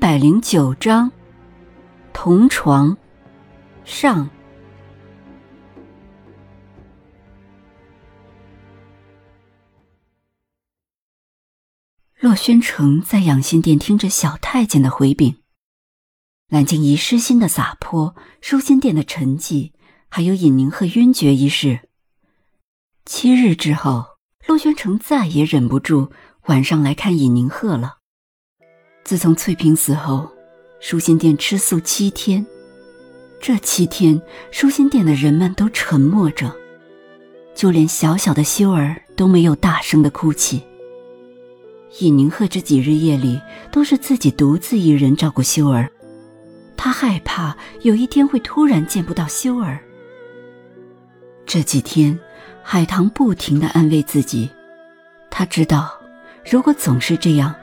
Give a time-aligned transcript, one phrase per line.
[0.00, 1.10] 百零九章，
[2.12, 2.96] 同床
[3.84, 4.30] 上。
[12.20, 15.38] 洛宣城在养心殿听着小太监的回禀，
[16.48, 19.72] 蓝静怡失心的洒泼，舒心殿的沉寂，
[20.08, 21.88] 还有尹宁鹤晕厥一事。
[23.04, 26.12] 七日之后，洛宣城再也忍不住
[26.46, 27.97] 晚上来看尹宁鹤了。
[29.08, 30.28] 自从翠萍死后，
[30.80, 32.44] 舒心殿吃素七天。
[33.40, 36.54] 这七天，舒心殿的人们都沉默着，
[37.54, 40.62] 就连小小的修儿都没有大声的哭泣。
[42.00, 43.40] 尹宁鹤这几日夜里
[43.72, 45.90] 都是自己独自一人照顾修儿，
[46.76, 49.78] 他害怕有一天会突然见不到修儿。
[51.46, 52.18] 这几天，
[52.62, 54.50] 海棠不停的安慰自己，
[55.30, 55.98] 他知道，
[56.44, 57.54] 如果总是这样。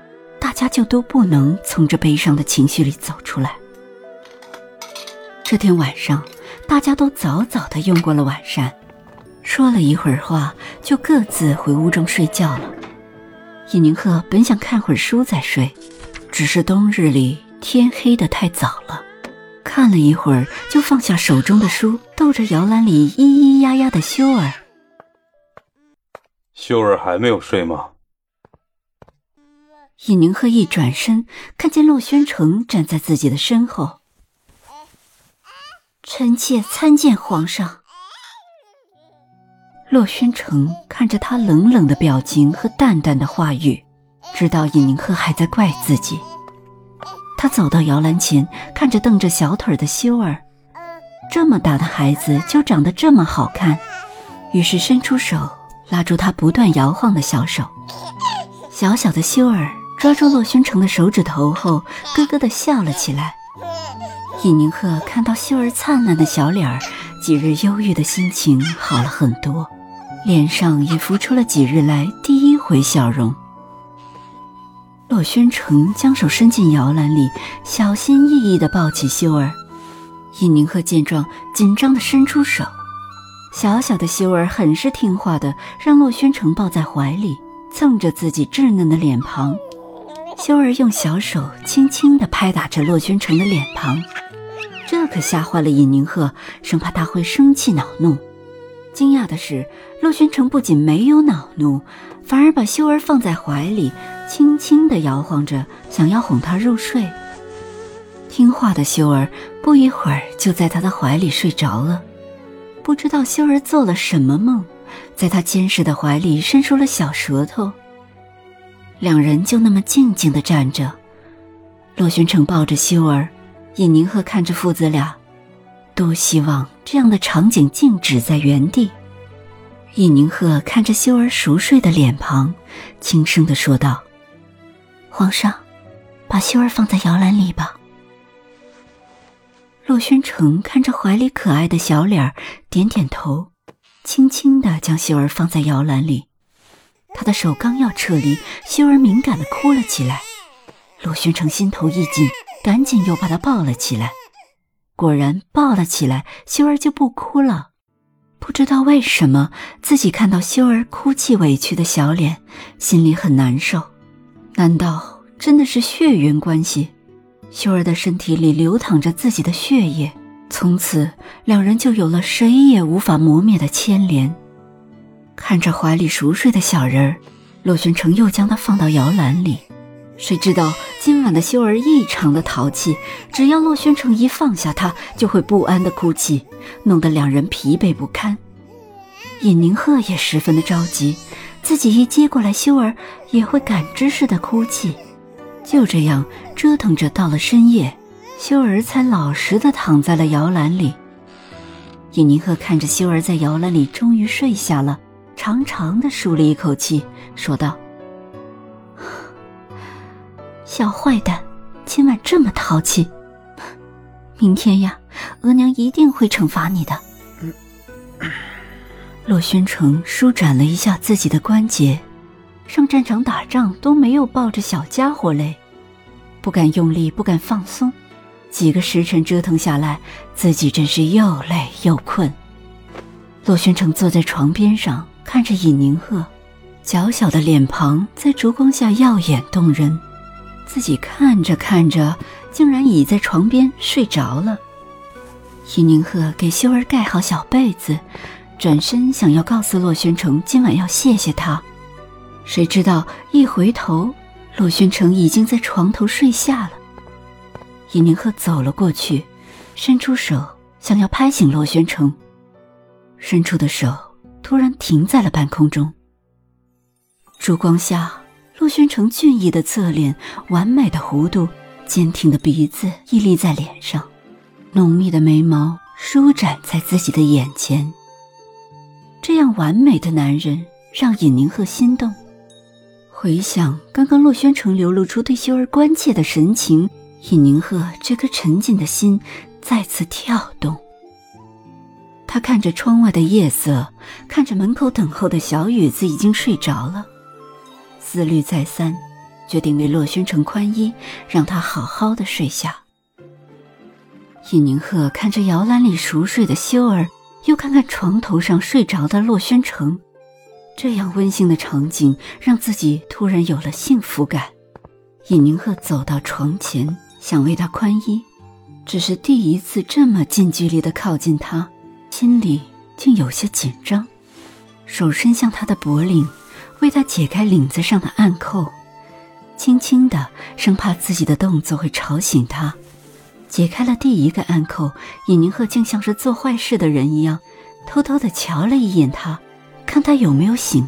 [0.46, 3.56] 大家就都不能从这悲伤的情绪里走出来。
[5.44, 6.24] 这天晚上，
[6.68, 8.72] 大家都早早的用过了晚膳，
[9.42, 12.62] 说了一会儿话，就各自回屋中睡觉了。
[13.72, 15.74] 尹宁鹤本想看会儿书再睡，
[16.32, 19.04] 只是冬日里天黑的太早了，
[19.64, 24.54] 看了一会儿就放下手中的书，逗着摇篮里咿咿呀呀的修儿。
[26.54, 27.88] 修儿还没有睡吗？
[30.04, 31.26] 尹宁鹤一转身，
[31.58, 34.02] 看见洛宣城站在自己的身后。
[36.04, 37.78] 臣妾参见皇上。
[39.90, 43.84] 洛宣城看着他冷冷的表情和淡淡的话语，
[44.36, 46.20] 知道尹宁鹤还在怪自己。
[47.38, 50.44] 他走到摇篮前，看着蹬着小腿的修儿，
[51.32, 53.80] 这么大的孩子就长得这么好看，
[54.54, 55.50] 于是伸出手
[55.90, 57.64] 拉住他不断摇晃的小手。
[58.70, 59.72] 小小的修儿。
[59.98, 61.84] 抓住洛宣城的手指头后，
[62.16, 63.36] 咯咯的笑了起来。
[64.44, 66.80] 尹宁鹤看到秀儿灿烂的小脸儿，
[67.24, 69.68] 几日忧郁的心情好了很多，
[70.26, 73.34] 脸上也浮出了几日来第一回笑容。
[75.08, 77.30] 洛宣城将手伸进摇篮里，
[77.64, 79.52] 小心翼翼地抱起秀儿。
[80.40, 82.66] 尹宁鹤见状，紧张地伸出手，
[83.54, 87.38] 小小的秀儿很是听话的，让洛宣城抱在怀里，
[87.72, 89.56] 蹭着自己稚嫩的脸庞。
[90.38, 94.02] 修儿用小手轻轻地拍打着洛君城的脸庞，
[94.88, 96.32] 这可吓坏了尹宁鹤，
[96.62, 98.18] 生怕他会生气恼怒。
[98.94, 99.66] 惊讶的是，
[100.02, 101.82] 洛君城不仅没有恼怒，
[102.24, 103.92] 反而把修儿放在怀里，
[104.30, 107.10] 轻轻地摇晃着，想要哄她入睡。
[108.30, 109.28] 听话的修儿
[109.64, 112.02] 不一会儿就在他的怀里睡着了。
[112.84, 114.64] 不知道修儿做了什么梦，
[115.16, 117.72] 在他坚实的怀里伸出了小舌头。
[119.06, 120.92] 两人就那么静静的站着，
[121.96, 123.30] 洛宣城抱着修儿，
[123.76, 125.16] 尹宁鹤看着父子俩，
[125.94, 128.90] 多希望这样的场景静止在原地。
[129.94, 132.52] 尹宁鹤看着修儿熟睡的脸庞，
[133.00, 134.02] 轻声的说道
[135.12, 135.54] ：“皇上，
[136.28, 137.80] 把修儿放在摇篮里吧。”
[139.86, 142.34] 洛宣城看着怀里可爱的小脸儿，
[142.72, 143.52] 点点头，
[144.04, 146.26] 轻轻的将修儿放在摇篮里。
[147.16, 150.22] 他的手刚要撤离，修儿敏感的哭了起来。
[151.02, 152.28] 陆宣城心头一紧，
[152.64, 154.12] 赶紧又把她抱了起来。
[154.96, 157.70] 果然抱了起来，修儿就不哭了。
[158.40, 159.50] 不知道为什么，
[159.82, 162.38] 自己看到修儿哭泣委屈的小脸，
[162.78, 163.82] 心里很难受。
[164.56, 166.90] 难道真的是血缘关系？
[167.52, 170.12] 修儿的身体里流淌着自己的血液，
[170.50, 171.12] 从此
[171.44, 174.34] 两人就有了谁也无法磨灭的牵连。
[175.36, 177.16] 看着怀里熟睡的小人儿，
[177.64, 179.60] 洛宣城又将他放到摇篮里。
[180.18, 182.96] 谁知道今晚的修儿异常的淘气，
[183.34, 186.46] 只要洛宣城一放下他，就会不安的哭泣，
[186.84, 188.38] 弄得两人疲惫不堪。
[189.42, 191.18] 尹宁鹤也十分的着急，
[191.62, 192.96] 自己一接过来，修儿
[193.32, 194.96] 也会感知似的哭泣。
[195.66, 196.24] 就这样
[196.56, 197.98] 折腾着，到了深夜，
[198.40, 200.94] 修儿才老实的躺在了摇篮里。
[202.14, 205.00] 尹宁鹤看着修儿在摇篮里终于睡下了。
[205.36, 207.06] 长长的舒了一口气，
[207.36, 207.78] 说道
[210.66, 211.44] ：“小坏蛋，
[211.86, 213.08] 今晚这么淘气，
[214.40, 214.98] 明天呀，
[215.42, 217.00] 额娘一定会惩罚你的。
[219.26, 222.00] 洛宣城舒展了一下自己的关节，
[222.68, 225.56] 上战场打仗都没有抱着小家伙累，
[226.42, 227.92] 不敢用力，不敢放松。
[228.52, 230.00] 几个时辰折腾下来，
[230.34, 232.32] 自己真是又累又困。
[233.46, 236.26] 洛宣城坐在床边上，看着尹宁鹤，
[236.84, 240.00] 娇小的脸庞在烛光下耀眼动人。
[240.66, 242.16] 自己看着看着，
[242.52, 244.58] 竟然倚在床边睡着了。
[245.76, 248.00] 尹宁鹤给修儿盖好小被子，
[248.58, 251.62] 转身想要告诉洛宣城今晚要谢谢他，
[252.46, 254.14] 谁知道一回头，
[254.58, 256.72] 洛宣城已经在床头睡下了。
[257.94, 259.24] 尹宁鹤走了过去，
[259.74, 260.46] 伸出手
[260.80, 262.14] 想要拍醒洛宣城，
[263.18, 263.96] 伸出的手
[264.46, 265.92] 突然停在了半空中。
[267.40, 268.22] 烛光下，
[268.60, 270.16] 洛宣城俊逸的侧脸、
[270.50, 271.50] 完美的弧度、
[271.88, 274.08] 坚挺的鼻子屹立在脸上，
[274.74, 277.92] 浓密的眉毛舒展在自己的眼前。
[279.20, 280.64] 这样完美的男人
[280.94, 282.14] 让尹宁鹤心动。
[283.10, 286.88] 回想刚刚洛宣城流露出对修儿关切的神情。
[287.32, 289.20] 尹宁鹤这颗沉静的心
[289.60, 290.85] 再次跳动。
[292.36, 293.94] 他看着窗外的夜色，
[294.28, 297.06] 看着门口等候的小雨子，已经睡着了。
[298.02, 298.94] 思虑再三，
[299.48, 300.94] 决定为洛宣城宽衣，
[301.30, 302.76] 让他好好的睡下。
[304.52, 307.08] 尹宁鹤看着摇篮里熟睡的修儿，
[307.46, 309.98] 又看看床头上睡着的洛宣城，
[310.76, 314.44] 这样温馨的场景让自己突然有了幸福感。
[315.30, 316.98] 尹宁鹤走到床前。
[317.22, 318.22] 想为他宽衣，
[318.86, 321.70] 只是第一次这么近距离的靠近他，
[322.18, 322.62] 心里
[322.96, 324.08] 竟有些紧张。
[324.86, 326.26] 手伸向他的脖领，
[326.80, 328.72] 为他解开领子上的暗扣，
[329.58, 332.74] 轻轻的，生怕自己的动作会吵醒他。
[333.50, 334.94] 解开了第一个暗扣，
[335.28, 337.40] 尹宁鹤竟像是做坏事的人一样，
[337.86, 339.38] 偷偷的瞧了一眼他，
[339.86, 340.88] 看他有没有醒。